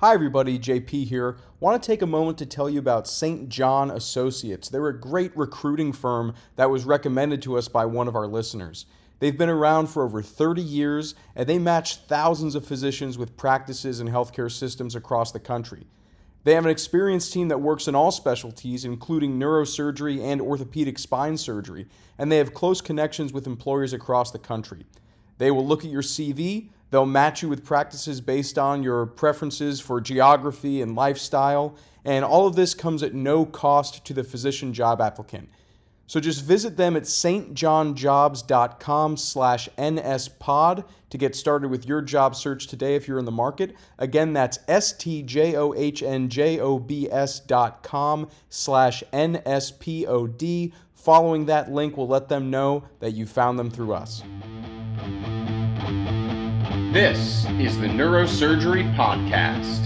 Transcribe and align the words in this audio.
Hi, 0.00 0.12
everybody. 0.12 0.58
JP 0.58 1.06
here. 1.06 1.38
Want 1.58 1.82
to 1.82 1.86
take 1.86 2.02
a 2.02 2.06
moment 2.06 2.36
to 2.36 2.44
tell 2.44 2.68
you 2.68 2.78
about 2.78 3.08
St. 3.08 3.48
John 3.48 3.90
Associates. 3.90 4.68
They're 4.68 4.88
a 4.88 5.00
great 5.00 5.34
recruiting 5.34 5.94
firm 5.94 6.34
that 6.56 6.68
was 6.68 6.84
recommended 6.84 7.40
to 7.40 7.56
us 7.56 7.66
by 7.66 7.86
one 7.86 8.06
of 8.06 8.14
our 8.14 8.26
listeners. 8.26 8.84
They've 9.20 9.38
been 9.38 9.48
around 9.48 9.86
for 9.86 10.02
over 10.02 10.20
30 10.20 10.60
years 10.60 11.14
and 11.34 11.48
they 11.48 11.58
match 11.58 11.96
thousands 12.08 12.54
of 12.54 12.66
physicians 12.66 13.16
with 13.16 13.38
practices 13.38 13.98
and 13.98 14.10
healthcare 14.10 14.52
systems 14.52 14.94
across 14.94 15.32
the 15.32 15.40
country. 15.40 15.86
They 16.44 16.52
have 16.52 16.66
an 16.66 16.70
experienced 16.70 17.32
team 17.32 17.48
that 17.48 17.62
works 17.62 17.88
in 17.88 17.94
all 17.94 18.10
specialties, 18.10 18.84
including 18.84 19.40
neurosurgery 19.40 20.22
and 20.22 20.42
orthopedic 20.42 20.98
spine 20.98 21.38
surgery, 21.38 21.86
and 22.18 22.30
they 22.30 22.36
have 22.36 22.52
close 22.52 22.82
connections 22.82 23.32
with 23.32 23.46
employers 23.46 23.94
across 23.94 24.30
the 24.30 24.38
country. 24.38 24.84
They 25.38 25.50
will 25.50 25.66
look 25.66 25.86
at 25.86 25.90
your 25.90 26.02
CV 26.02 26.68
They'll 26.90 27.06
match 27.06 27.42
you 27.42 27.48
with 27.48 27.64
practices 27.64 28.20
based 28.20 28.58
on 28.58 28.82
your 28.82 29.06
preferences 29.06 29.80
for 29.80 30.00
geography 30.00 30.82
and 30.82 30.94
lifestyle, 30.94 31.76
and 32.04 32.24
all 32.24 32.46
of 32.46 32.54
this 32.54 32.74
comes 32.74 33.02
at 33.02 33.14
no 33.14 33.44
cost 33.44 34.04
to 34.06 34.14
the 34.14 34.22
physician 34.22 34.72
job 34.72 35.00
applicant. 35.00 35.48
So 36.08 36.20
just 36.20 36.44
visit 36.44 36.76
them 36.76 36.96
at 36.96 37.02
stjohnjobs.com 37.02 39.16
slash 39.16 39.68
nspod 39.76 40.84
to 41.10 41.18
get 41.18 41.34
started 41.34 41.68
with 41.68 41.84
your 41.86 42.00
job 42.00 42.36
search 42.36 42.68
today 42.68 42.94
if 42.94 43.08
you're 43.08 43.18
in 43.18 43.24
the 43.24 43.32
market. 43.32 43.74
Again, 43.98 44.32
that's 44.32 44.60
S-T-J-O-H-N-J-O-B-S 44.68 47.40
dot 47.40 47.82
com 47.82 48.28
slash 48.48 49.02
N-S-P-O-D. 49.12 50.72
Following 50.94 51.46
that 51.46 51.72
link 51.72 51.96
will 51.96 52.08
let 52.08 52.28
them 52.28 52.50
know 52.50 52.84
that 53.00 53.10
you 53.12 53.26
found 53.26 53.58
them 53.58 53.70
through 53.70 53.92
us. 53.92 54.22
This 56.96 57.44
is 57.60 57.78
the 57.78 57.88
Neurosurgery 57.88 58.96
Podcast. 58.96 59.84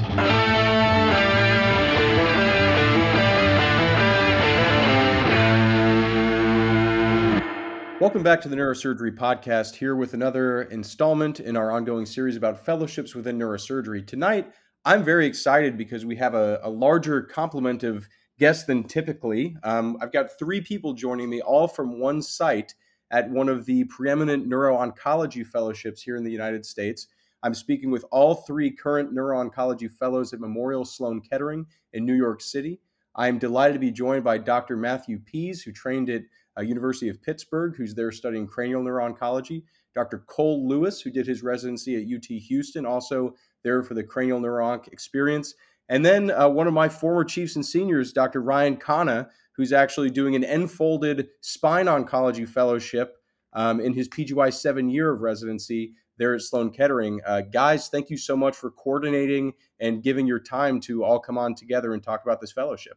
Welcome 8.00 8.22
back 8.22 8.40
to 8.42 8.48
the 8.48 8.54
Neurosurgery 8.54 9.10
Podcast, 9.18 9.74
here 9.74 9.96
with 9.96 10.14
another 10.14 10.62
installment 10.62 11.40
in 11.40 11.56
our 11.56 11.72
ongoing 11.72 12.06
series 12.06 12.36
about 12.36 12.64
fellowships 12.64 13.16
within 13.16 13.36
neurosurgery. 13.36 14.06
Tonight, 14.06 14.52
I'm 14.84 15.02
very 15.02 15.26
excited 15.26 15.76
because 15.76 16.06
we 16.06 16.14
have 16.14 16.34
a, 16.34 16.60
a 16.62 16.70
larger 16.70 17.22
complement 17.22 17.82
of 17.82 18.08
guests 18.38 18.66
than 18.66 18.84
typically. 18.84 19.56
Um, 19.64 19.98
I've 20.00 20.12
got 20.12 20.38
three 20.38 20.60
people 20.60 20.92
joining 20.92 21.28
me, 21.28 21.40
all 21.40 21.66
from 21.66 21.98
one 21.98 22.22
site 22.22 22.72
at 23.10 23.30
one 23.30 23.48
of 23.48 23.66
the 23.66 23.84
preeminent 23.84 24.46
neuro-oncology 24.46 25.46
fellowships 25.46 26.02
here 26.02 26.16
in 26.16 26.24
the 26.24 26.30
United 26.30 26.64
States. 26.64 27.08
I'm 27.42 27.54
speaking 27.54 27.90
with 27.90 28.04
all 28.10 28.34
three 28.34 28.70
current 28.70 29.12
neuro-oncology 29.12 29.90
fellows 29.90 30.32
at 30.32 30.40
Memorial 30.40 30.84
Sloan 30.84 31.20
Kettering 31.20 31.66
in 31.92 32.04
New 32.04 32.14
York 32.14 32.40
City. 32.40 32.80
I 33.16 33.28
am 33.28 33.38
delighted 33.38 33.74
to 33.74 33.80
be 33.80 33.90
joined 33.90 34.24
by 34.24 34.38
Dr. 34.38 34.76
Matthew 34.76 35.18
Pease, 35.18 35.62
who 35.62 35.72
trained 35.72 36.10
at 36.10 36.22
uh, 36.58 36.62
University 36.62 37.08
of 37.08 37.22
Pittsburgh, 37.22 37.74
who's 37.76 37.94
there 37.94 38.12
studying 38.12 38.46
cranial 38.46 38.82
neuro-oncology. 38.82 39.62
Dr. 39.94 40.18
Cole 40.26 40.68
Lewis, 40.68 41.00
who 41.00 41.10
did 41.10 41.26
his 41.26 41.42
residency 41.42 41.96
at 41.96 42.16
UT 42.16 42.26
Houston, 42.26 42.86
also 42.86 43.34
there 43.64 43.82
for 43.82 43.94
the 43.94 44.04
cranial 44.04 44.38
neuro-onc 44.38 44.88
experience. 44.88 45.54
And 45.90 46.06
then 46.06 46.30
uh, 46.30 46.48
one 46.48 46.68
of 46.68 46.72
my 46.72 46.88
former 46.88 47.24
chiefs 47.24 47.56
and 47.56 47.66
seniors, 47.66 48.12
Dr. 48.12 48.40
Ryan 48.40 48.76
Khanna, 48.76 49.28
who's 49.56 49.72
actually 49.72 50.08
doing 50.08 50.36
an 50.36 50.44
enfolded 50.44 51.28
spine 51.40 51.86
oncology 51.86 52.48
fellowship 52.48 53.16
um, 53.52 53.80
in 53.80 53.92
his 53.92 54.08
PGY 54.08 54.54
seven 54.54 54.88
year 54.88 55.12
of 55.12 55.20
residency 55.20 55.92
there 56.16 56.32
at 56.34 56.42
Sloan 56.42 56.70
Kettering. 56.70 57.20
Uh, 57.26 57.40
guys, 57.40 57.88
thank 57.88 58.08
you 58.08 58.16
so 58.16 58.36
much 58.36 58.54
for 58.54 58.70
coordinating 58.70 59.52
and 59.80 60.02
giving 60.02 60.28
your 60.28 60.38
time 60.38 60.80
to 60.82 61.02
all 61.02 61.18
come 61.18 61.36
on 61.36 61.56
together 61.56 61.92
and 61.92 62.02
talk 62.02 62.22
about 62.22 62.40
this 62.40 62.52
fellowship. 62.52 62.96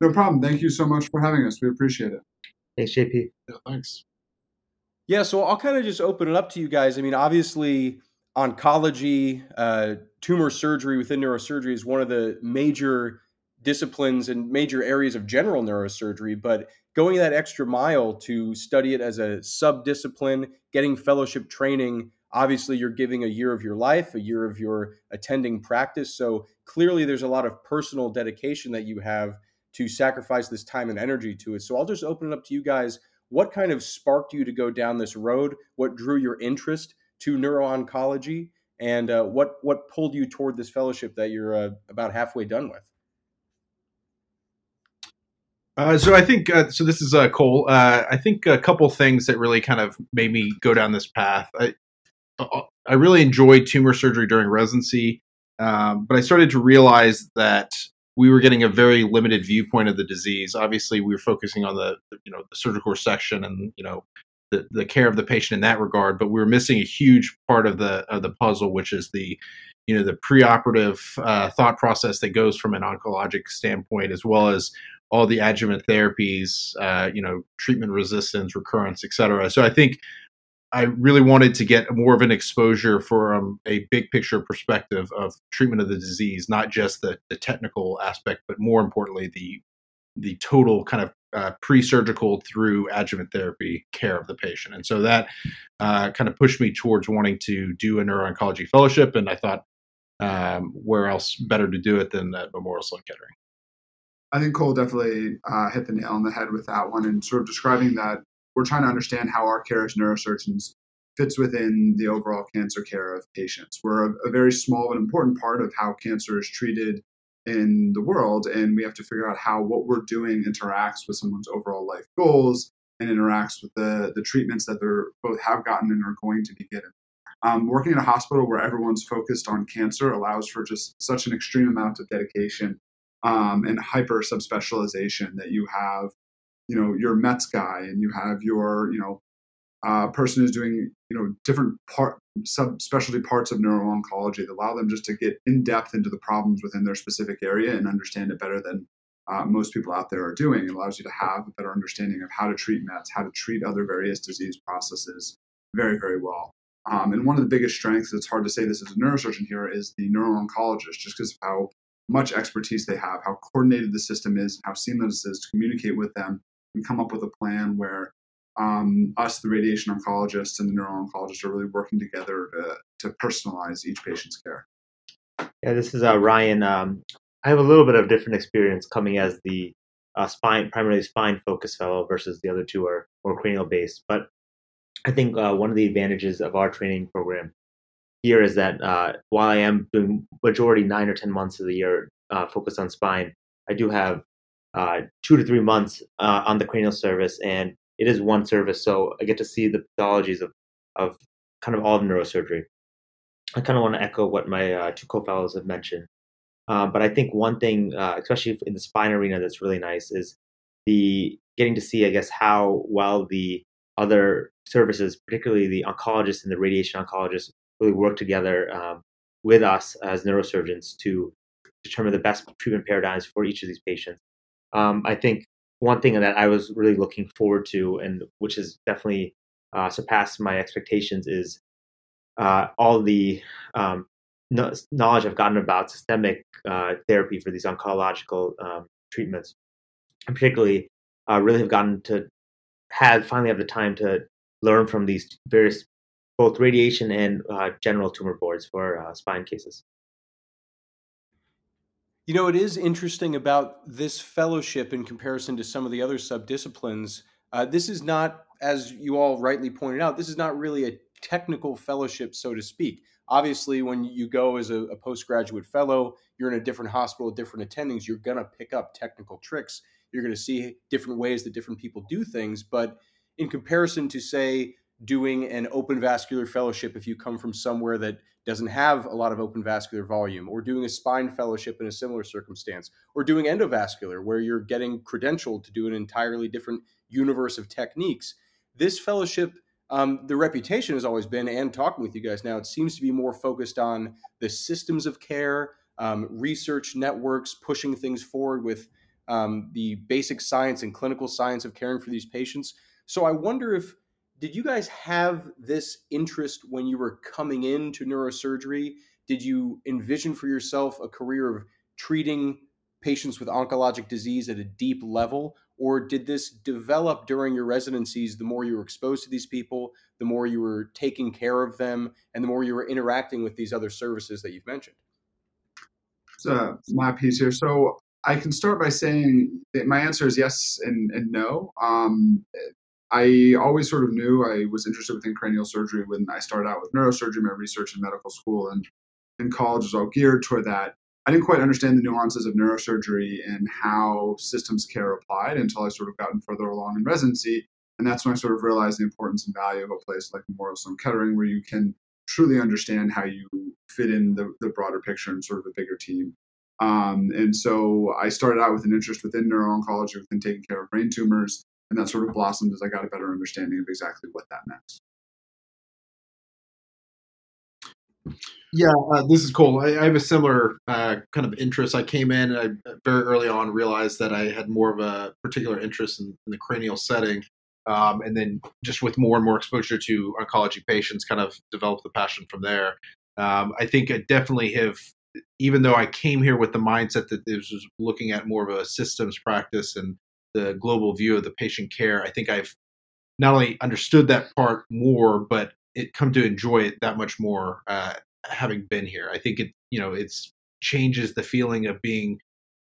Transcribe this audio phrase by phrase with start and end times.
[0.00, 0.42] No problem.
[0.42, 1.62] Thank you so much for having us.
[1.62, 2.20] We appreciate it.
[2.76, 3.30] Thanks, JP.
[3.48, 4.04] Yeah, thanks.
[5.06, 6.98] Yeah, so I'll kind of just open it up to you guys.
[6.98, 8.00] I mean, obviously,
[8.36, 13.22] oncology, uh, tumor surgery within neurosurgery is one of the major
[13.62, 19.00] disciplines and major areas of general neurosurgery, but going that extra mile to study it
[19.00, 24.20] as a sub-discipline, getting fellowship training, obviously you're giving a year of your life, a
[24.20, 26.14] year of your attending practice.
[26.14, 29.36] So clearly there's a lot of personal dedication that you have
[29.72, 31.62] to sacrifice this time and energy to it.
[31.62, 32.98] So I'll just open it up to you guys.
[33.30, 35.54] What kind of sparked you to go down this road?
[35.76, 38.48] What drew your interest to neuro-oncology?
[38.78, 42.68] And uh, what what pulled you toward this fellowship that you're uh, about halfway done
[42.68, 42.82] with?
[45.78, 46.84] Uh, so I think uh, so.
[46.84, 47.66] This is uh, Cole.
[47.68, 51.06] Uh, I think a couple things that really kind of made me go down this
[51.06, 51.50] path.
[51.58, 51.74] I,
[52.86, 55.22] I really enjoyed tumor surgery during residency,
[55.58, 57.72] um, but I started to realize that
[58.16, 60.54] we were getting a very limited viewpoint of the disease.
[60.54, 64.04] Obviously, we were focusing on the you know the surgical section and you know
[64.50, 67.36] the, the care of the patient in that regard, but we were missing a huge
[67.48, 69.38] part of the of the puzzle, which is the
[69.86, 74.48] you know the preoperative uh, thought process that goes from an oncologic standpoint, as well
[74.48, 74.70] as
[75.10, 79.48] all the adjuvant therapies, uh, you know, treatment resistance, recurrence, et cetera.
[79.48, 79.98] So I think
[80.72, 85.34] I really wanted to get more of an exposure from a big picture perspective of
[85.52, 89.62] treatment of the disease, not just the, the technical aspect, but more importantly, the
[90.16, 94.74] the total kind of uh, pre-surgical through adjuvant therapy care of the patient.
[94.74, 95.28] And so that
[95.78, 99.14] uh, kind of pushed me towards wanting to do a neuro-oncology fellowship.
[99.14, 99.64] And I thought,
[100.18, 103.34] um, where else better to do it than at Memorial Sloan Kettering?
[104.32, 107.22] I think Cole definitely uh, hit the nail on the head with that one and
[107.22, 108.22] sort of describing that
[108.54, 110.72] we're trying to understand how our care as neurosurgeons
[111.18, 113.80] fits within the overall cancer care of patients.
[113.84, 117.02] We're a, a very small but important part of how cancer is treated
[117.46, 121.16] in the world, and we have to figure out how what we're doing interacts with
[121.16, 125.90] someone's overall life goals and interacts with the, the treatments that they're both have gotten
[125.90, 126.90] and are going to be getting.
[127.42, 131.34] Um, working in a hospital where everyone's focused on cancer allows for just such an
[131.34, 132.80] extreme amount of dedication
[133.22, 136.10] um, and hyper subspecialization that you have,
[136.68, 139.20] you know, your Mets guy and you have your, you know,
[139.86, 144.88] uh, person who's doing, you know, different part subspecialty parts of neuro-oncology that allow them
[144.88, 148.38] just to get in depth into the problems within their specific area and understand it
[148.40, 148.86] better than
[149.28, 150.64] uh, most people out there are doing.
[150.64, 153.30] It allows you to have a better understanding of how to treat Mets, how to
[153.30, 155.36] treat other various disease processes
[155.74, 156.50] very, very well.
[156.90, 159.46] Um, and one of the biggest strengths, it's hard to say this as a neurosurgeon
[159.48, 161.68] here, is the neuro-oncologist, just because of how
[162.08, 165.96] much expertise they have, how coordinated the system is, how seamless it is to communicate
[165.96, 166.40] with them
[166.74, 168.12] and come up with a plan where
[168.58, 173.84] um, us, the radiation oncologists and the neuro-oncologists, are really working together to, to personalize
[173.84, 174.66] each patient's care.
[175.62, 176.62] Yeah, this is uh, Ryan.
[176.62, 177.02] Um,
[177.44, 179.72] I have a little bit of different experience coming as the
[180.16, 184.04] uh, spine, primarily spine focused fellow versus the other two are more cranial based.
[184.08, 184.28] But
[185.04, 187.52] I think uh, one of the advantages of our training program
[188.22, 191.74] here is that uh, while I am doing majority nine or ten months of the
[191.74, 193.34] year uh, focused on spine,
[193.68, 194.22] I do have
[194.74, 199.14] uh, two to three months on the cranial service, and it is one service, so
[199.20, 200.52] I get to see the pathologies of
[200.96, 201.16] of
[201.60, 202.62] kind of all of neurosurgery.
[203.54, 206.06] I kind of want to echo what my uh, two co-fellows have mentioned.
[206.68, 210.10] Uh, but I think one thing, uh, especially in the spine arena, that's really nice
[210.10, 210.36] is
[210.84, 213.62] the getting to see, I guess, how well the
[213.98, 217.50] other services, particularly the oncologists and the radiation oncologists,
[217.80, 219.02] really work together um,
[219.42, 221.32] with us as neurosurgeons to
[221.84, 224.20] determine the best treatment paradigms for each of these patients.
[224.72, 225.44] Um, I think
[225.86, 229.34] one thing that I was really looking forward to, and which has definitely
[229.72, 231.60] uh, surpassed my expectations, is
[232.36, 233.40] uh, all the
[233.74, 234.06] um,
[234.50, 239.54] knowledge I've gotten about systemic uh, therapy for these oncological um, treatments,
[240.26, 240.88] and particularly
[241.28, 242.28] really have gotten to
[242.92, 244.20] have finally have the time to
[244.62, 245.84] learn from these various
[246.38, 249.82] both radiation and uh, general tumor boards for uh, spine cases.
[252.26, 256.18] You know, it is interesting about this fellowship in comparison to some of the other
[256.18, 257.22] subdisciplines.
[257.52, 260.98] Uh, this is not, as you all rightly pointed out, this is not really a
[261.22, 263.02] technical fellowship, so to speak.
[263.28, 267.70] Obviously, when you go as a, a postgraduate fellow, you're in a different hospital, different
[267.70, 269.82] attendings, you're going to pick up technical tricks.
[270.10, 272.64] You're going to see different ways that different people do things.
[272.64, 272.96] But
[273.38, 274.74] in comparison to, say,
[275.04, 279.32] doing an open vascular fellowship if you come from somewhere that doesn't have a lot
[279.32, 283.46] of open vascular volume, or doing a spine fellowship in a similar circumstance, or doing
[283.46, 288.34] endovascular where you're getting credentialed to do an entirely different universe of techniques.
[288.76, 289.52] This fellowship
[289.90, 293.02] um, the reputation has always been, and talking with you guys now, it seems to
[293.02, 298.88] be more focused on the systems of care, um, research networks, pushing things forward with
[299.28, 302.74] um, the basic science and clinical science of caring for these patients.
[303.06, 303.94] So I wonder if
[304.38, 308.94] did you guys have this interest when you were coming into neurosurgery?
[309.26, 311.64] Did you envision for yourself a career of
[311.96, 312.58] treating
[313.02, 315.56] patients with oncologic disease at a deep level?
[315.78, 318.36] Or did this develop during your residencies?
[318.36, 321.76] The more you were exposed to these people, the more you were taking care of
[321.76, 324.96] them, and the more you were interacting with these other services that you've mentioned?
[326.38, 327.52] So, Matt Pease here.
[327.52, 331.72] So, I can start by saying that my answer is yes and, and no.
[331.80, 332.44] Um,
[333.12, 336.80] I always sort of knew I was interested within cranial surgery when I started out
[336.80, 338.86] with neurosurgery, my research in medical school and
[339.38, 340.94] in college was all geared toward that.
[341.26, 345.88] I didn't quite understand the nuances of neurosurgery and how systems care applied until I
[345.88, 347.68] sort of gotten further along in residency.
[347.98, 350.42] And that's when I sort of realized the importance and value of a place like
[350.48, 351.94] Memorial Sloan Kettering, where you can
[352.28, 353.48] truly understand how you
[353.88, 356.34] fit in the, the broader picture and sort of a bigger team.
[356.80, 360.90] Um, and so I started out with an interest within neuro-oncology, within taking care of
[360.90, 364.30] brain tumors, and that sort of blossomed as I got a better understanding of exactly
[364.32, 365.00] what that meant.
[368.72, 369.80] Yeah, uh, this is Cole.
[369.80, 371.94] I, I have a similar uh, kind of interest.
[371.94, 375.32] I came in and I very early on realized that I had more of a
[375.42, 377.44] particular interest in, in the cranial setting.
[377.86, 382.02] Um, and then just with more and more exposure to oncology patients, kind of developed
[382.02, 382.96] the passion from there.
[383.36, 384.96] Um, I think I definitely have,
[385.60, 388.76] even though I came here with the mindset that this was looking at more of
[388.76, 390.16] a systems practice and
[390.56, 392.74] the global view of the patient care, I think I've
[393.38, 397.82] not only understood that part more, but it come to enjoy it that much more
[397.86, 399.30] uh, having been here.
[399.32, 402.38] I think it, you know, it's changes the feeling of being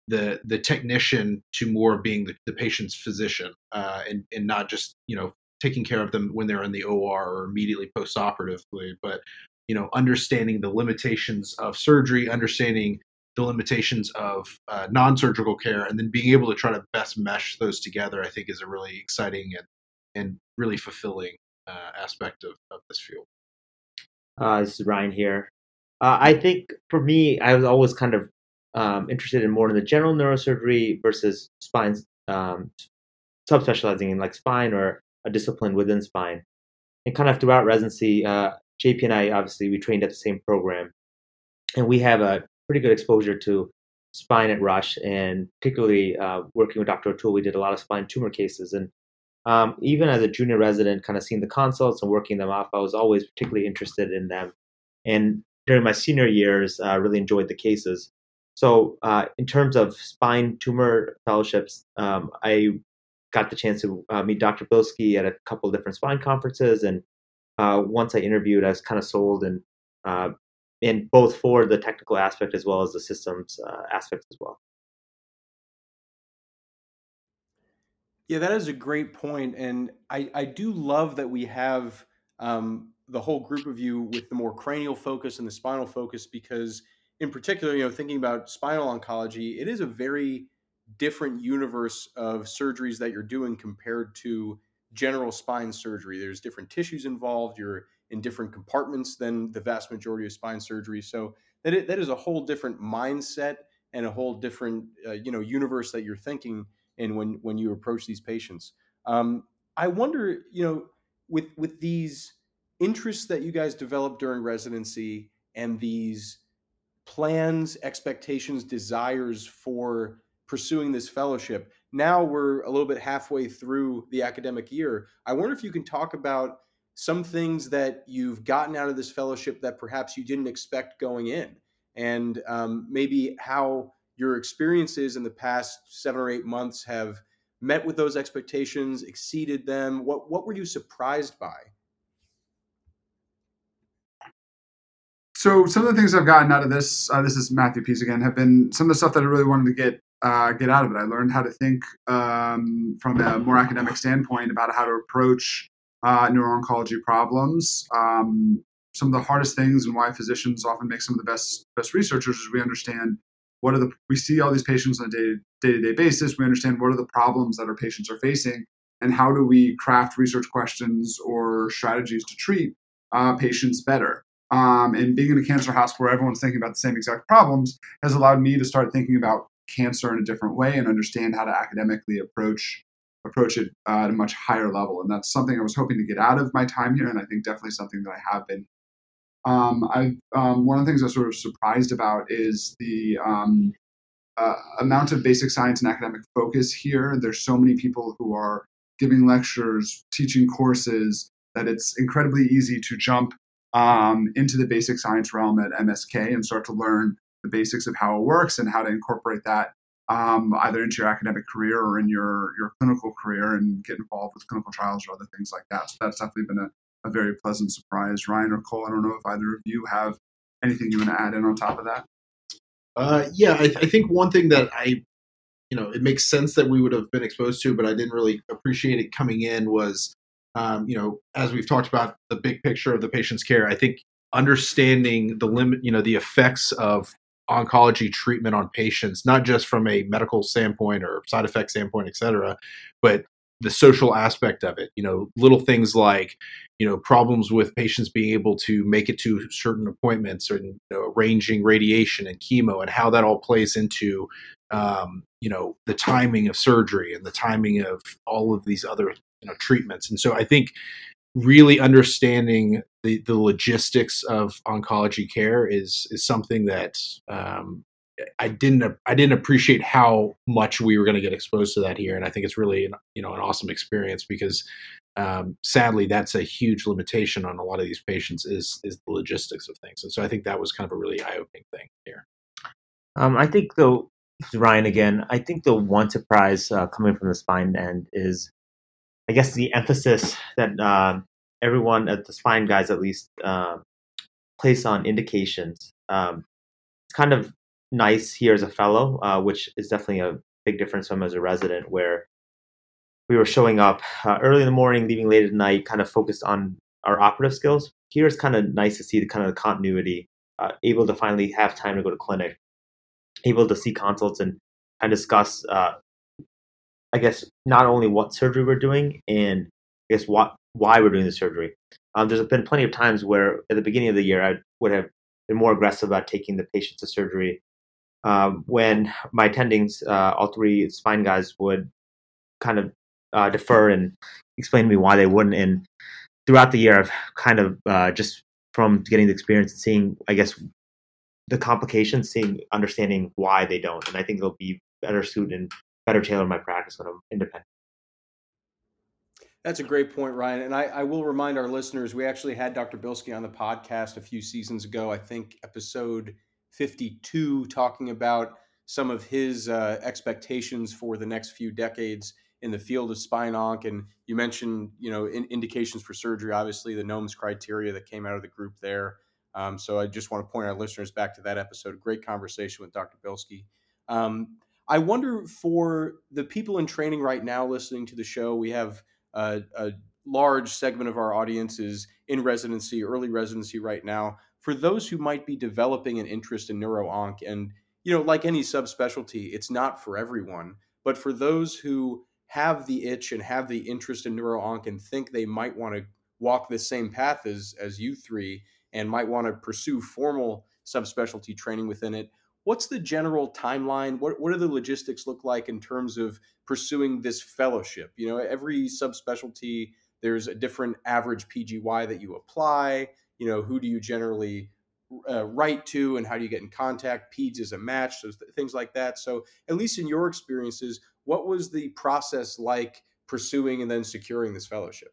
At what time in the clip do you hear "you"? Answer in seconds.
5.07-5.17, 9.69-9.75, 83.79-84.01, 87.75-87.83, 105.12-105.33, 107.59-107.73, 110.52-110.64, 113.42-113.52, 125.62-125.73, 130.16-130.25, 140.52-140.64, 219.64-219.85, 220.90-220.99, 225.71-225.76, 230.87-230.97, 235.83-235.90, 244.96-245.02, 246.78-246.87, 250.56-250.76, 255.40-255.49, 259.42-259.49, 273.14-273.23, 364.26-364.35, 364.99-365.12, 388.05-388.12, 397.99-398.15, 408.16-408.28, 412.21-412.37, 413.38-413.49, 413.88-414.00, 416.45-416.49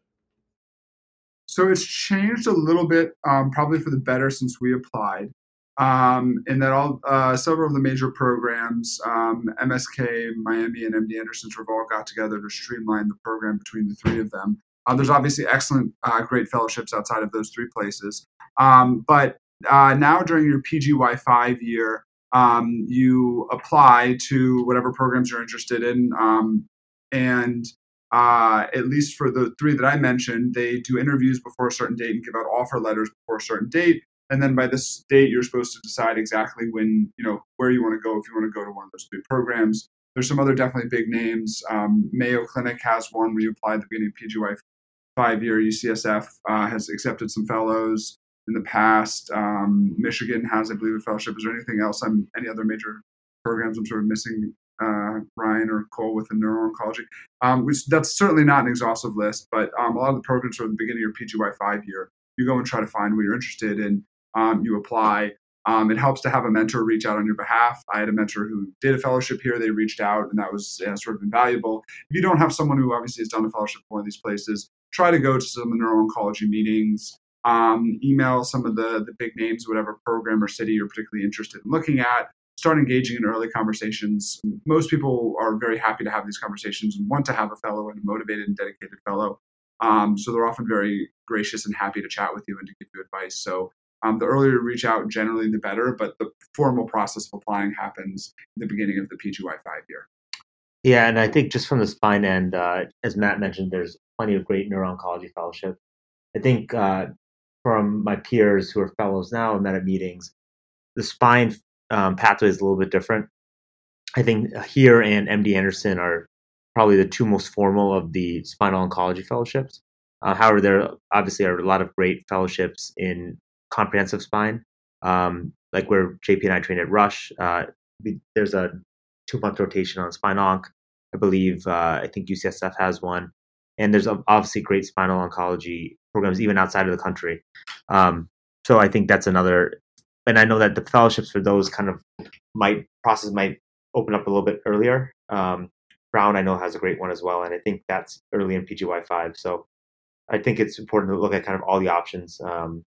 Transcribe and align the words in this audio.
So 1.46 1.68
it's 1.68 1.84
changed 1.84 2.46
a 2.46 2.52
little 2.52 2.86
bit, 2.86 3.14
um, 3.28 3.50
probably 3.50 3.80
for 3.80 3.90
the 3.90 3.96
better 3.96 4.30
since 4.30 4.60
we 4.60 4.72
applied. 4.72 5.32
Um, 5.80 6.44
in 6.46 6.58
that 6.58 6.72
all 6.72 7.00
uh, 7.08 7.34
several 7.36 7.68
of 7.68 7.72
the 7.72 7.80
major 7.80 8.10
programs, 8.10 9.00
um, 9.06 9.46
MSK, 9.62 10.32
Miami, 10.36 10.84
and 10.84 10.94
MD 10.94 11.18
Anderson 11.18 11.50
all 11.70 11.86
got 11.88 12.06
together 12.06 12.38
to 12.38 12.50
streamline 12.50 13.08
the 13.08 13.14
program 13.24 13.56
between 13.56 13.88
the 13.88 13.94
three 13.94 14.20
of 14.20 14.30
them. 14.30 14.60
Uh, 14.86 14.94
there's 14.94 15.08
obviously 15.08 15.46
excellent, 15.46 15.92
uh, 16.02 16.20
great 16.20 16.48
fellowships 16.48 16.92
outside 16.92 17.22
of 17.22 17.32
those 17.32 17.50
three 17.50 17.66
places. 17.74 18.26
Um, 18.58 19.06
but 19.08 19.38
uh, 19.70 19.94
now 19.94 20.20
during 20.20 20.44
your 20.44 20.60
PGY 20.60 21.18
five 21.20 21.62
year, 21.62 22.04
um, 22.32 22.84
you 22.86 23.48
apply 23.50 24.18
to 24.28 24.62
whatever 24.66 24.92
programs 24.92 25.30
you're 25.30 25.40
interested 25.40 25.82
in. 25.82 26.10
Um, 26.18 26.66
and 27.10 27.64
uh, 28.12 28.66
at 28.74 28.86
least 28.86 29.16
for 29.16 29.30
the 29.30 29.54
three 29.58 29.74
that 29.74 29.84
I 29.84 29.96
mentioned, 29.96 30.54
they 30.54 30.80
do 30.80 30.98
interviews 30.98 31.40
before 31.40 31.68
a 31.68 31.72
certain 31.72 31.96
date 31.96 32.10
and 32.10 32.24
give 32.24 32.34
out 32.34 32.46
offer 32.46 32.78
letters 32.78 33.08
before 33.08 33.36
a 33.36 33.40
certain 33.42 33.70
date. 33.70 34.02
And 34.30 34.42
then 34.42 34.54
by 34.54 34.68
this 34.68 35.04
date, 35.08 35.30
you're 35.30 35.42
supposed 35.42 35.74
to 35.74 35.80
decide 35.82 36.16
exactly 36.16 36.66
when, 36.70 37.12
you 37.18 37.24
know, 37.24 37.42
where 37.56 37.70
you 37.70 37.82
want 37.82 37.94
to 37.94 38.00
go 38.00 38.18
if 38.18 38.28
you 38.28 38.34
want 38.34 38.46
to 38.46 38.58
go 38.58 38.64
to 38.64 38.70
one 38.70 38.84
of 38.86 38.92
those 38.92 39.06
three 39.10 39.22
programs. 39.28 39.88
There's 40.14 40.28
some 40.28 40.40
other 40.40 40.54
definitely 40.54 40.88
big 40.88 41.08
names. 41.08 41.62
Um, 41.68 42.08
Mayo 42.12 42.44
Clinic 42.44 42.80
has 42.82 43.08
one 43.12 43.34
where 43.34 43.42
you 43.42 43.50
apply 43.50 43.74
at 43.74 43.80
the 43.80 43.86
beginning 43.90 44.12
of 44.14 44.30
PGY 44.30 44.56
five 45.16 45.42
year. 45.42 45.58
UCSF 45.60 46.26
uh, 46.48 46.68
has 46.68 46.88
accepted 46.88 47.30
some 47.30 47.46
fellows 47.46 48.18
in 48.48 48.54
the 48.54 48.62
past. 48.62 49.30
Um, 49.32 49.94
Michigan 49.98 50.44
has, 50.44 50.70
I 50.70 50.74
believe, 50.74 50.96
a 50.96 51.00
fellowship. 51.00 51.36
Is 51.36 51.44
there 51.44 51.54
anything 51.54 51.80
else? 51.82 52.02
I'm 52.02 52.28
any 52.36 52.48
other 52.48 52.64
major 52.64 53.02
programs 53.44 53.78
I'm 53.78 53.86
sort 53.86 54.00
of 54.00 54.06
missing? 54.06 54.54
Uh, 54.82 55.20
Ryan 55.36 55.68
or 55.68 55.84
Cole 55.92 56.14
with 56.14 56.28
the 56.28 56.36
neuro-oncology. 56.36 57.04
Um, 57.42 57.66
which, 57.66 57.86
that's 57.88 58.16
certainly 58.16 58.44
not 58.44 58.64
an 58.64 58.68
exhaustive 58.68 59.14
list, 59.14 59.46
but 59.52 59.70
um, 59.78 59.94
a 59.94 60.00
lot 60.00 60.08
of 60.08 60.14
the 60.14 60.22
programs 60.22 60.58
are 60.58 60.64
at 60.64 60.70
the 60.70 60.76
beginning 60.78 61.04
of 61.04 61.12
your 61.12 61.12
PGY 61.12 61.54
five 61.58 61.82
year. 61.84 62.10
You 62.38 62.46
go 62.46 62.56
and 62.56 62.64
try 62.66 62.80
to 62.80 62.86
find 62.86 63.14
what 63.14 63.22
you're 63.22 63.34
interested 63.34 63.78
in. 63.78 64.02
Um, 64.34 64.62
you 64.64 64.76
apply. 64.76 65.32
Um, 65.66 65.90
it 65.90 65.98
helps 65.98 66.22
to 66.22 66.30
have 66.30 66.44
a 66.44 66.50
mentor 66.50 66.84
reach 66.84 67.04
out 67.04 67.18
on 67.18 67.26
your 67.26 67.34
behalf. 67.34 67.82
I 67.92 67.98
had 67.98 68.08
a 68.08 68.12
mentor 68.12 68.48
who 68.48 68.72
did 68.80 68.94
a 68.94 68.98
fellowship 68.98 69.40
here. 69.42 69.58
They 69.58 69.70
reached 69.70 70.00
out, 70.00 70.30
and 70.30 70.38
that 70.38 70.52
was 70.52 70.80
sort 70.96 71.16
of 71.16 71.22
invaluable. 71.22 71.84
If 72.08 72.16
you 72.16 72.22
don't 72.22 72.38
have 72.38 72.52
someone 72.52 72.78
who 72.78 72.94
obviously 72.94 73.22
has 73.22 73.28
done 73.28 73.44
a 73.44 73.50
fellowship 73.50 73.82
for 73.82 73.96
one 73.96 74.00
of 74.00 74.06
these 74.06 74.16
places, 74.16 74.70
try 74.92 75.10
to 75.10 75.18
go 75.18 75.34
to 75.34 75.44
some 75.44 75.70
neuro-oncology 75.76 76.48
meetings, 76.48 77.14
um, 77.44 77.98
email 78.02 78.42
some 78.42 78.64
of 78.64 78.74
the, 78.76 79.04
the 79.04 79.12
big 79.18 79.32
names, 79.36 79.66
whatever 79.68 80.00
program 80.04 80.42
or 80.42 80.48
city 80.48 80.72
you're 80.72 80.88
particularly 80.88 81.24
interested 81.24 81.60
in 81.64 81.70
looking 81.70 82.00
at, 82.00 82.30
start 82.58 82.78
engaging 82.78 83.16
in 83.16 83.24
early 83.24 83.48
conversations. 83.48 84.40
Most 84.66 84.90
people 84.90 85.34
are 85.40 85.56
very 85.56 85.78
happy 85.78 86.04
to 86.04 86.10
have 86.10 86.24
these 86.26 86.38
conversations 86.38 86.96
and 86.96 87.08
want 87.08 87.24
to 87.26 87.32
have 87.32 87.52
a 87.52 87.56
fellow 87.56 87.88
and 87.88 87.98
a 87.98 88.02
motivated 88.04 88.46
and 88.46 88.56
dedicated 88.56 88.98
fellow. 89.06 89.38
Um, 89.80 90.18
so 90.18 90.32
they're 90.32 90.46
often 90.46 90.68
very 90.68 91.08
gracious 91.26 91.64
and 91.64 91.74
happy 91.74 92.02
to 92.02 92.08
chat 92.08 92.34
with 92.34 92.44
you 92.48 92.58
and 92.58 92.68
to 92.68 92.74
give 92.78 92.88
you 92.94 93.02
advice. 93.02 93.38
So 93.38 93.72
um, 94.02 94.18
the 94.18 94.26
earlier 94.26 94.52
you 94.52 94.60
reach 94.60 94.84
out, 94.84 95.08
generally 95.08 95.50
the 95.50 95.58
better, 95.58 95.94
but 95.98 96.18
the 96.18 96.30
formal 96.54 96.86
process 96.86 97.26
of 97.26 97.40
applying 97.40 97.72
happens 97.72 98.34
in 98.56 98.60
the 98.60 98.66
beginning 98.66 98.98
of 98.98 99.08
the 99.08 99.16
PGY 99.16 99.52
five 99.64 99.82
year. 99.88 100.08
Yeah, 100.82 101.08
and 101.08 101.18
I 101.18 101.28
think 101.28 101.52
just 101.52 101.68
from 101.68 101.80
the 101.80 101.86
spine 101.86 102.24
end, 102.24 102.54
uh, 102.54 102.84
as 103.04 103.16
Matt 103.16 103.38
mentioned, 103.38 103.70
there's 103.70 103.98
plenty 104.18 104.34
of 104.34 104.46
great 104.46 104.70
neuro-oncology 104.70 105.30
fellowship. 105.34 105.76
I 106.34 106.38
think 106.40 106.72
uh, 106.72 107.06
from 107.62 108.02
my 108.02 108.16
peers 108.16 108.70
who 108.70 108.80
are 108.80 108.94
fellows 108.96 109.30
now 109.30 109.54
and 109.54 109.62
met 109.62 109.74
at 109.74 109.84
meetings, 109.84 110.32
the 110.96 111.02
spine 111.02 111.54
um, 111.90 112.16
pathway 112.16 112.48
is 112.48 112.60
a 112.60 112.64
little 112.64 112.78
bit 112.78 112.90
different. 112.90 113.26
I 114.16 114.22
think 114.22 114.56
here 114.64 115.02
and 115.02 115.28
MD 115.28 115.54
Anderson 115.54 115.98
are 115.98 116.26
probably 116.74 116.96
the 116.96 117.06
two 117.06 117.26
most 117.26 117.48
formal 117.48 117.94
of 117.94 118.12
the 118.12 118.42
spinal 118.44 118.88
oncology 118.88 119.24
fellowships. 119.24 119.82
Uh, 120.22 120.34
however, 120.34 120.60
there 120.60 120.88
obviously 121.12 121.44
are 121.44 121.58
a 121.58 121.66
lot 121.66 121.82
of 121.82 121.94
great 121.94 122.24
fellowships 122.28 122.92
in 122.96 123.38
comprehensive 123.70 124.22
spine, 124.22 124.64
um, 125.02 125.52
like 125.72 125.90
where 125.90 126.18
JP 126.26 126.44
and 126.44 126.52
I 126.52 126.60
trained 126.60 126.80
at 126.80 126.90
Rush. 126.90 127.32
Uh, 127.38 127.64
there's 128.34 128.54
a 128.54 128.70
two 129.26 129.38
month 129.40 129.60
rotation 129.60 130.02
on 130.02 130.12
spine 130.12 130.38
onc. 130.38 130.66
I 131.14 131.18
believe 131.18 131.66
uh, 131.66 132.00
I 132.02 132.08
think 132.12 132.28
UCSF 132.28 132.74
has 132.78 133.02
one 133.02 133.32
and 133.80 133.94
there's 133.94 134.06
obviously 134.06 134.60
great 134.60 134.84
spinal 134.84 135.26
oncology 135.26 135.96
programs 136.12 136.40
even 136.40 136.58
outside 136.58 136.86
of 136.86 136.96
the 136.96 137.02
country. 137.02 137.42
Um, 137.88 138.28
so 138.66 138.78
I 138.78 138.88
think 138.88 139.08
that's 139.08 139.26
another, 139.26 139.80
and 140.26 140.38
I 140.38 140.44
know 140.44 140.58
that 140.58 140.74
the 140.74 140.82
fellowships 140.82 141.30
for 141.30 141.40
those 141.40 141.70
kind 141.70 141.88
of 141.88 142.02
might 142.54 142.86
process 143.02 143.30
might 143.30 143.58
open 143.94 144.14
up 144.14 144.26
a 144.26 144.30
little 144.30 144.44
bit 144.44 144.60
earlier. 144.66 145.14
Um, 145.30 145.70
Brown 146.12 146.36
I 146.36 146.42
know 146.42 146.58
has 146.58 146.74
a 146.74 146.78
great 146.78 147.00
one 147.00 147.10
as 147.10 147.22
well, 147.22 147.42
and 147.42 147.54
I 147.54 147.58
think 147.58 147.82
that's 147.88 148.20
early 148.34 148.54
in 148.54 148.66
PGY 148.66 149.06
five. 149.06 149.32
So 149.36 149.66
I 150.28 150.38
think 150.38 150.60
it's 150.60 150.78
important 150.78 151.12
to 151.12 151.18
look 151.18 151.32
at 151.32 151.46
kind 151.46 151.56
of 151.56 151.62
all 151.66 151.80
the 151.80 151.88
options 151.88 152.38
um, 152.44 152.84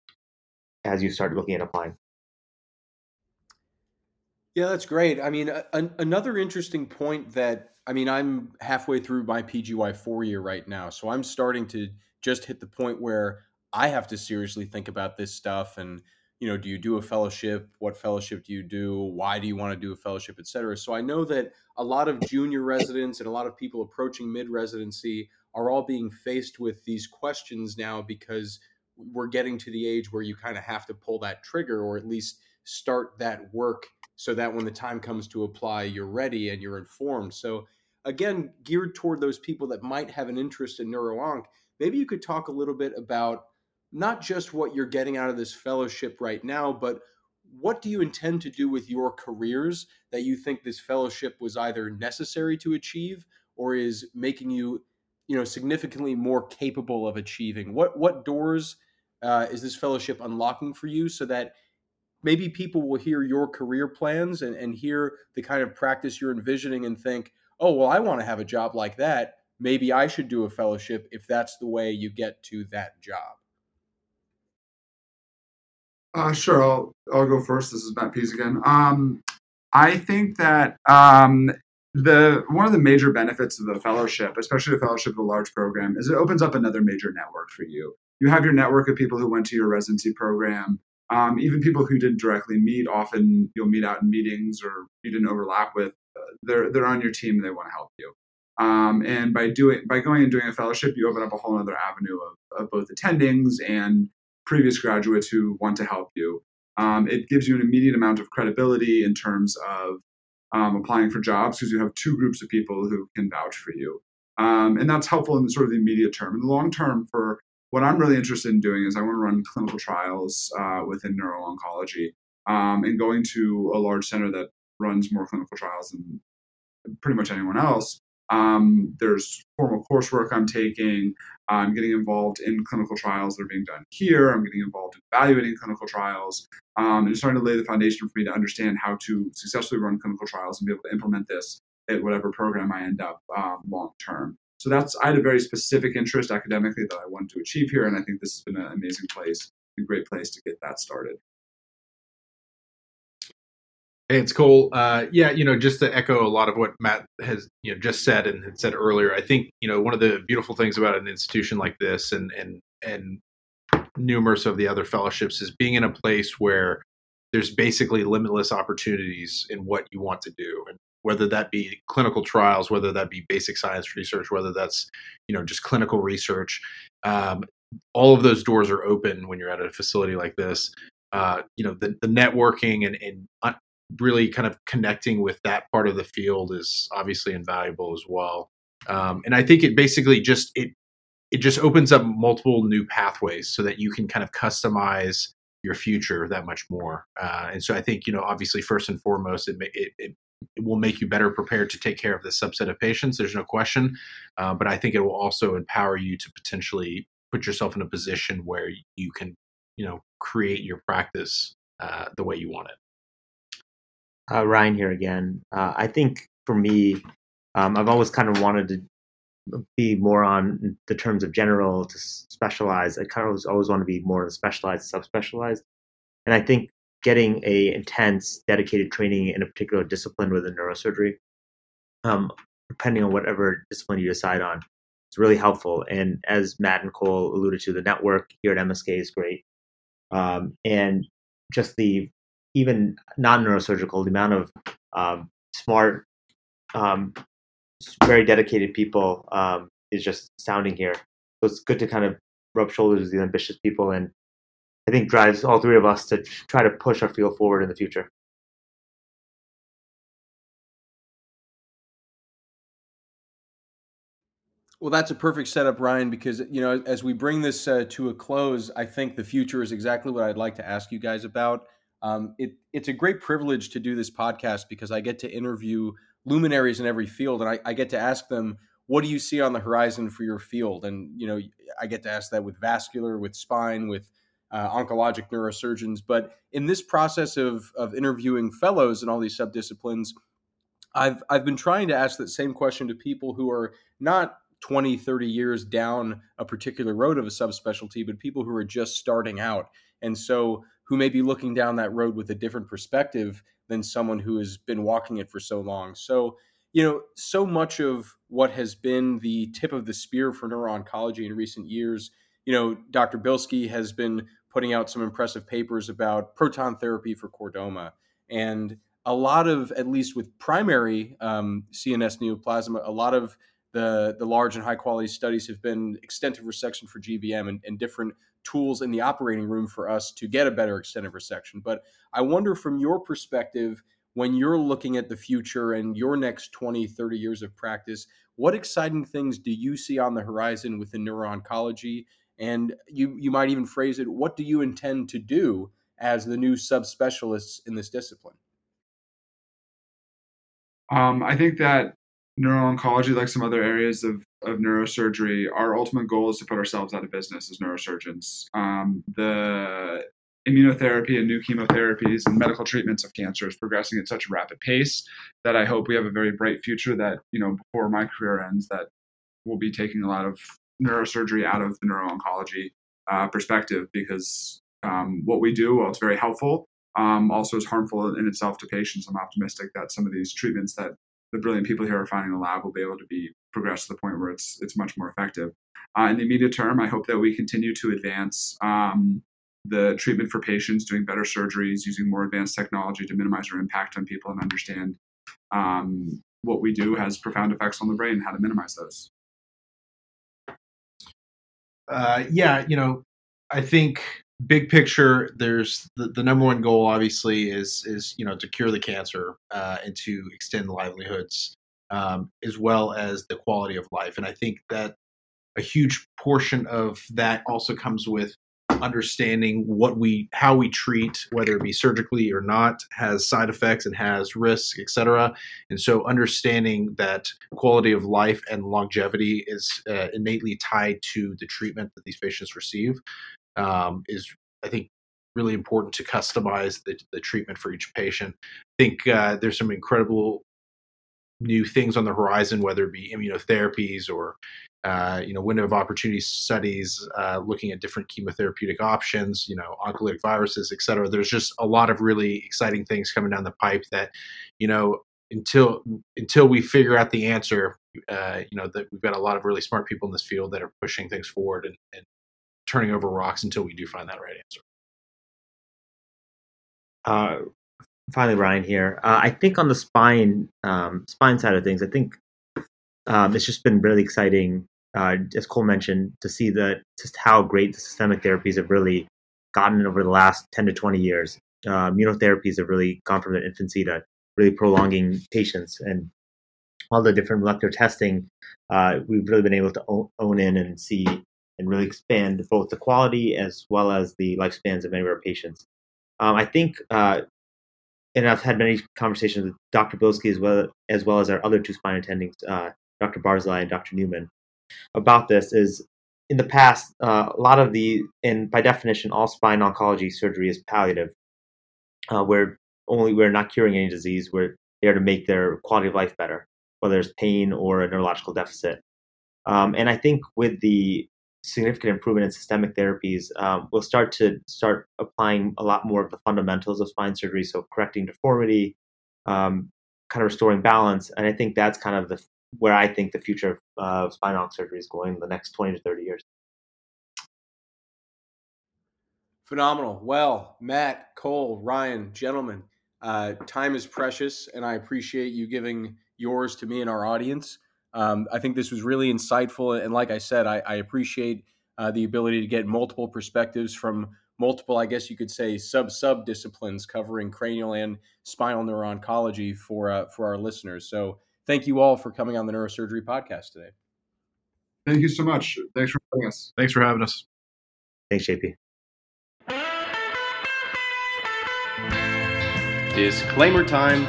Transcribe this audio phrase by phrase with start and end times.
[0.85, 1.97] as you start looking at applying.
[4.55, 5.21] Yeah, that's great.
[5.21, 5.64] I mean, a,
[5.99, 10.90] another interesting point that I mean, I'm halfway through my PGY four year right now,
[10.90, 11.88] so I'm starting to
[12.23, 13.40] just hit the point where
[13.73, 15.79] I have to seriously think about this stuff.
[15.79, 16.03] And
[16.40, 17.69] you know, do you do a fellowship?
[17.79, 18.99] What fellowship do you do?
[18.99, 20.77] Why do you want to do a fellowship, et cetera?
[20.77, 24.33] So I know that a lot of junior residents and a lot of people approaching
[24.33, 28.61] mid residency are all being faced with these questions now because
[29.13, 31.97] we're getting to the age where you kind of have to pull that trigger or
[31.97, 33.87] at least start that work
[34.17, 37.33] so that when the time comes to apply, you're ready and you're informed.
[37.33, 37.67] So,
[38.05, 41.47] again, geared toward those people that might have an interest in neuro-onc,
[41.79, 43.45] maybe you could talk a little bit about
[43.93, 47.01] not just what you're getting out of this fellowship right now, but
[47.59, 51.57] what do you intend to do with your careers that you think this fellowship was
[51.57, 53.25] either necessary to achieve
[53.57, 54.85] or is making you,
[55.27, 57.75] you know, significantly more capable of achieving?
[57.75, 58.77] What what doors
[59.22, 61.52] uh, is this fellowship unlocking for you so that
[62.22, 66.33] maybe people will hear your career plans and, and hear the kind of practice you're
[66.33, 69.35] envisioning and think, oh, well, I want to have a job like that.
[69.59, 73.37] Maybe I should do a fellowship if that's the way you get to that job.
[76.14, 77.70] Uh, sure, I'll, I'll go first.
[77.70, 78.61] This is Matt Pease again.
[78.64, 79.22] Um,
[79.72, 81.50] I think that um,
[81.94, 85.52] the one of the major benefits of the fellowship, especially a fellowship of a large
[85.54, 87.94] program, is it opens up another major network for you.
[88.20, 90.80] You have your network of people who went to your residency program
[91.11, 95.11] Um, even people who didn't directly meet, often you'll meet out in meetings or you
[95.11, 95.92] didn't overlap with.
[96.16, 98.12] Uh, they're they're on your team and they want to help you.
[98.59, 101.59] Um, and by doing by going and doing a fellowship, you open up a whole
[101.59, 104.09] other avenue of, of both attendings and
[104.46, 106.42] previous graduates who want to help you.
[106.76, 109.96] Um, it gives you an immediate amount of credibility in terms of
[110.52, 113.72] um, applying for jobs because you have two groups of people who can vouch for
[113.74, 114.00] you.
[114.38, 116.35] Um, and that's helpful in the sort of the immediate term.
[116.35, 119.16] In the long term, for what I'm really interested in doing is I want to
[119.16, 122.09] run clinical trials uh, within neuro-oncology
[122.46, 126.20] um, and going to a large center that runs more clinical trials than
[127.00, 128.00] pretty much anyone else.
[128.30, 131.14] Um, there's formal coursework I'm taking.
[131.48, 134.30] I'm getting involved in clinical trials that are being done here.
[134.30, 138.12] I'm getting involved in evaluating clinical trials um, and starting to lay the foundation for
[138.16, 141.61] me to understand how to successfully run clinical trials and be able to implement this
[141.88, 144.38] at whatever program I end up um, long term.
[144.61, 147.87] So that's I had a very specific interest academically that I wanted to achieve here,
[147.87, 150.79] and I think this has been an amazing place, a great place to get that
[150.79, 151.16] started.
[154.11, 154.68] Hey, it's Cole.
[154.73, 157.81] Uh, yeah, you know, just to echo a lot of what Matt has you know
[157.81, 160.77] just said and had said earlier, I think you know one of the beautiful things
[160.77, 163.18] about an institution like this and and and
[163.96, 166.83] numerous of the other fellowships is being in a place where
[167.33, 172.23] there's basically limitless opportunities in what you want to do, and whether that be clinical
[172.23, 174.91] trials, whether that be basic science research, whether that's
[175.29, 176.61] you know just clinical research.
[177.05, 177.45] Um,
[177.95, 180.73] all of those doors are open when you're at a facility like this.
[181.13, 183.27] Uh, you know the, the networking and, and
[183.99, 188.51] really kind of connecting with that part of the field is obviously invaluable as well.
[188.87, 190.71] Um, and I think it basically just it
[191.31, 195.29] it just opens up multiple new pathways so that you can kind of customize
[195.63, 197.07] your future that much more.
[197.21, 200.17] Uh, and so I think you know obviously first and foremost it, it, it it
[200.59, 203.18] will make you better prepared to take care of this subset of patients.
[203.18, 203.96] There's no question,
[204.38, 207.87] uh, but I think it will also empower you to potentially put yourself in a
[207.87, 209.35] position where you can,
[209.76, 214.35] you know, create your practice uh, the way you want it.
[214.35, 215.42] Uh, Ryan here again.
[215.53, 217.03] Uh, I think for me,
[217.55, 221.98] um, I've always kind of wanted to be more on the terms of general to
[221.98, 222.98] specialize.
[222.98, 225.62] I kind of always, always want to be more specialized, subspecialized.
[226.26, 226.70] And I think
[227.03, 231.15] getting a intense, dedicated training in a particular discipline within neurosurgery,
[232.05, 232.31] um,
[232.69, 234.61] depending on whatever discipline you decide on,
[235.11, 235.85] it's really helpful.
[235.91, 239.45] And as Matt and Cole alluded to, the network here at MSK is great.
[240.13, 241.07] Um, and
[241.53, 242.09] just the
[242.55, 244.53] even non-neurosurgical, the amount of
[244.93, 246.05] um, smart,
[246.75, 247.13] um,
[248.05, 250.95] very dedicated people um, is just sounding here.
[250.95, 252.17] So it's good to kind of
[252.55, 254.11] rub shoulders with these ambitious people, and
[254.90, 257.68] I think drives all three of us to try to push our field forward in
[257.68, 258.11] the future.
[264.81, 268.09] Well, that's a perfect setup, Ryan, because you know as we bring this uh, to
[268.09, 271.24] a close, I think the future is exactly what I'd like to ask you guys
[271.24, 271.66] about.
[272.03, 275.92] Um, it, it's a great privilege to do this podcast because I get to interview
[276.24, 279.40] luminaries in every field, and I, I, get to ask them, "What do you see
[279.40, 281.38] on the horizon for your field?" And you know,
[281.81, 284.09] I get to ask that with vascular, with spine, with
[284.51, 286.01] uh, oncologic neurosurgeons.
[286.07, 290.09] But in this process of of interviewing fellows in all these subdisciplines,
[290.95, 294.97] I've I've been trying to ask that same question to people who are not 20,
[294.97, 299.41] 30 years down a particular road of a subspecialty, but people who are just starting
[299.41, 299.71] out.
[300.03, 304.19] And so who may be looking down that road with a different perspective than someone
[304.19, 305.95] who has been walking it for so long.
[305.95, 306.37] So,
[306.73, 311.25] you know, so much of what has been the tip of the spear for neuro-oncology
[311.25, 312.11] in recent years,
[312.45, 313.19] you know, Dr.
[313.19, 317.93] Bilsky has been putting out some impressive papers about proton therapy for chordoma.
[318.29, 323.37] And a lot of, at least with primary um, CNS neoplasm, a lot of
[323.73, 327.79] the, the large and high quality studies have been extensive resection for GBM and, and
[327.79, 331.63] different tools in the operating room for us to get a better extended resection.
[331.63, 331.83] But
[332.13, 333.83] I wonder from your perspective,
[334.15, 338.55] when you're looking at the future and your next 20, 30 years of practice, what
[338.55, 342.07] exciting things do you see on the horizon within neuro-oncology?
[342.40, 346.37] And you, you might even phrase it, what do you intend to do as the
[346.37, 348.37] new subspecialists in this discipline?
[350.90, 351.94] Um, I think that
[352.38, 356.94] neuro-oncology, like some other areas of, of neurosurgery, our ultimate goal is to put ourselves
[356.94, 358.46] out of business as neurosurgeons.
[358.55, 360.05] Um, the
[360.48, 364.59] immunotherapy and new chemotherapies and medical treatments of cancer is progressing at such a rapid
[364.61, 365.07] pace
[365.44, 368.42] that I hope we have a very bright future that, you know, before my career
[368.42, 368.87] ends, that
[369.44, 370.40] we'll be taking a lot of
[370.83, 372.71] neurosurgery out of the neuro-oncology
[373.11, 376.66] uh, perspective because um, what we do, while it's very helpful,
[376.97, 379.07] um, also is harmful in itself to patients.
[379.09, 380.93] I'm optimistic that some of these treatments that
[381.33, 383.87] the brilliant people here are finding in the lab will be able to be progressed
[383.87, 385.53] to the point where it's it's much more effective.
[385.99, 389.23] Uh, in the immediate term, I hope that we continue to advance um,
[389.64, 393.97] the treatment for patients, doing better surgeries, using more advanced technology to minimize our impact
[393.97, 394.97] on people and understand
[395.53, 399.11] um, what we do has profound effects on the brain and how to minimize those.
[401.90, 403.03] Uh, yeah, you know,
[403.50, 404.03] I think
[404.46, 408.70] big picture, there's the, the number one goal obviously is is you know to cure
[408.70, 411.57] the cancer uh, and to extend livelihoods
[411.90, 414.16] um, as well as the quality of life.
[414.16, 414.94] And I think that
[415.59, 418.35] a huge portion of that also comes with
[418.83, 423.87] understanding what we how we treat whether it be surgically or not has side effects
[423.87, 425.35] and has risks etc
[425.70, 431.46] and so understanding that quality of life and longevity is uh, innately tied to the
[431.46, 432.98] treatment that these patients receive
[433.56, 434.88] um, is i think
[435.37, 438.35] really important to customize the, the treatment for each patient.
[438.42, 440.42] I think uh, there's some incredible
[441.40, 444.37] new things on the horizon whether it be immunotherapies or
[444.85, 449.77] uh, you know, window of opportunity studies, uh, looking at different chemotherapeutic options, you know,
[449.87, 451.09] oncolytic viruses, et cetera.
[451.09, 454.11] There's just a lot of really exciting things coming down the pipe that,
[454.59, 455.83] you know, until
[456.16, 457.77] until we figure out the answer,
[458.09, 460.51] uh, you know, that we've got a lot of really smart people in this field
[460.53, 462.03] that are pushing things forward and, and
[462.66, 464.61] turning over rocks until we do find that right answer.
[467.05, 467.38] Uh,
[468.12, 468.99] finally, Ryan here.
[469.03, 472.16] Uh, I think on the spine um, spine side of things, I think
[473.07, 477.42] um, it's just been really exciting uh, as Cole mentioned, to see that just how
[477.42, 479.07] great the systemic therapies have really
[479.53, 481.38] gotten over the last 10 to 20 years.
[481.66, 484.03] Uh, immunotherapies have really gone from their infancy to
[484.37, 485.79] really prolonging patients.
[485.81, 486.11] And
[486.90, 488.29] all the different molecular testing,
[488.70, 491.07] uh, we've really been able to own, own in and see
[491.59, 495.20] and really expand both the quality as well as the lifespans of many of our
[495.20, 495.66] patients.
[496.18, 497.22] Um, I think, uh,
[498.14, 499.96] and I've had many conversations with Dr.
[499.96, 503.20] Bilsky as well as well as our other two spine attendings, uh, Dr.
[503.20, 503.94] Barzilai and Dr.
[503.94, 504.29] Newman,
[504.94, 505.87] about this is
[506.28, 510.48] in the past, uh, a lot of the, and by definition, all spine oncology surgery
[510.48, 511.09] is palliative,
[512.09, 515.94] uh, where only we're not curing any disease, we're there to make their quality of
[515.94, 516.46] life better,
[516.80, 518.80] whether it's pain or a neurological deficit.
[519.46, 521.09] Um, and I think with the
[521.42, 526.11] significant improvement in systemic therapies, um, we'll start to start applying a lot more of
[526.11, 528.76] the fundamentals of spine surgery, so correcting deformity,
[529.26, 529.70] um,
[530.11, 532.22] kind of restoring balance, and I think that's kind of the
[532.59, 535.77] where I think the future of uh, spinal surgery is going in the next 20
[535.77, 536.23] to 30 years.
[539.47, 540.01] Phenomenal.
[540.03, 542.63] Well, Matt, Cole, Ryan, gentlemen,
[543.03, 547.59] uh, time is precious, and I appreciate you giving yours to me and our audience.
[547.93, 551.45] Um, I think this was really insightful, and like I said, I, I appreciate
[551.79, 555.91] uh, the ability to get multiple perspectives from multiple, I guess you could say, sub
[555.91, 560.89] sub disciplines covering cranial and spinal neuro-oncology for uh, for our listeners.
[560.89, 561.19] So
[561.51, 563.71] thank you all for coming on the Neurosurgery Podcast today.
[564.87, 565.59] Thank you so much.
[565.75, 566.53] Thanks for having us.
[566.57, 567.27] Thanks for having us.
[568.09, 568.55] Thanks, JP.
[572.95, 574.07] Disclaimer time.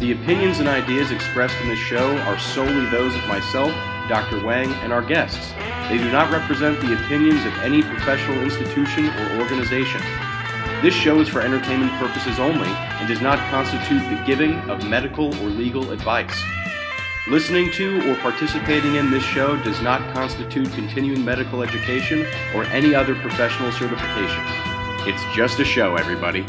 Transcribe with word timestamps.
The 0.00 0.12
opinions 0.12 0.58
and 0.58 0.68
ideas 0.68 1.10
expressed 1.10 1.56
in 1.62 1.68
this 1.68 1.78
show 1.78 2.14
are 2.18 2.38
solely 2.38 2.84
those 2.90 3.14
of 3.14 3.26
myself, 3.26 3.70
Dr. 4.10 4.44
Wang, 4.44 4.70
and 4.82 4.92
our 4.92 5.02
guests. 5.02 5.52
They 5.88 5.96
do 5.96 6.12
not 6.12 6.30
represent 6.30 6.78
the 6.80 6.92
opinions 6.92 7.42
of 7.46 7.54
any 7.60 7.82
professional 7.82 8.42
institution 8.42 9.06
or 9.06 9.40
organization. 9.40 10.02
This 10.82 10.94
show 10.94 11.20
is 11.20 11.28
for 11.28 11.40
entertainment 11.40 11.92
purposes 11.92 12.38
only 12.38 12.68
and 12.68 13.08
does 13.08 13.22
not 13.22 13.38
constitute 13.50 14.02
the 14.10 14.22
giving 14.26 14.58
of 14.68 14.86
medical 14.86 15.34
or 15.42 15.48
legal 15.48 15.92
advice. 15.92 16.42
Listening 17.28 17.70
to 17.70 18.10
or 18.10 18.16
participating 18.16 18.96
in 18.96 19.12
this 19.12 19.22
show 19.22 19.56
does 19.62 19.80
not 19.80 20.00
constitute 20.12 20.68
continuing 20.72 21.24
medical 21.24 21.62
education 21.62 22.26
or 22.52 22.64
any 22.64 22.96
other 22.96 23.14
professional 23.14 23.70
certification. 23.70 24.42
It's 25.06 25.22
just 25.36 25.60
a 25.60 25.64
show, 25.64 25.94
everybody. 25.94 26.44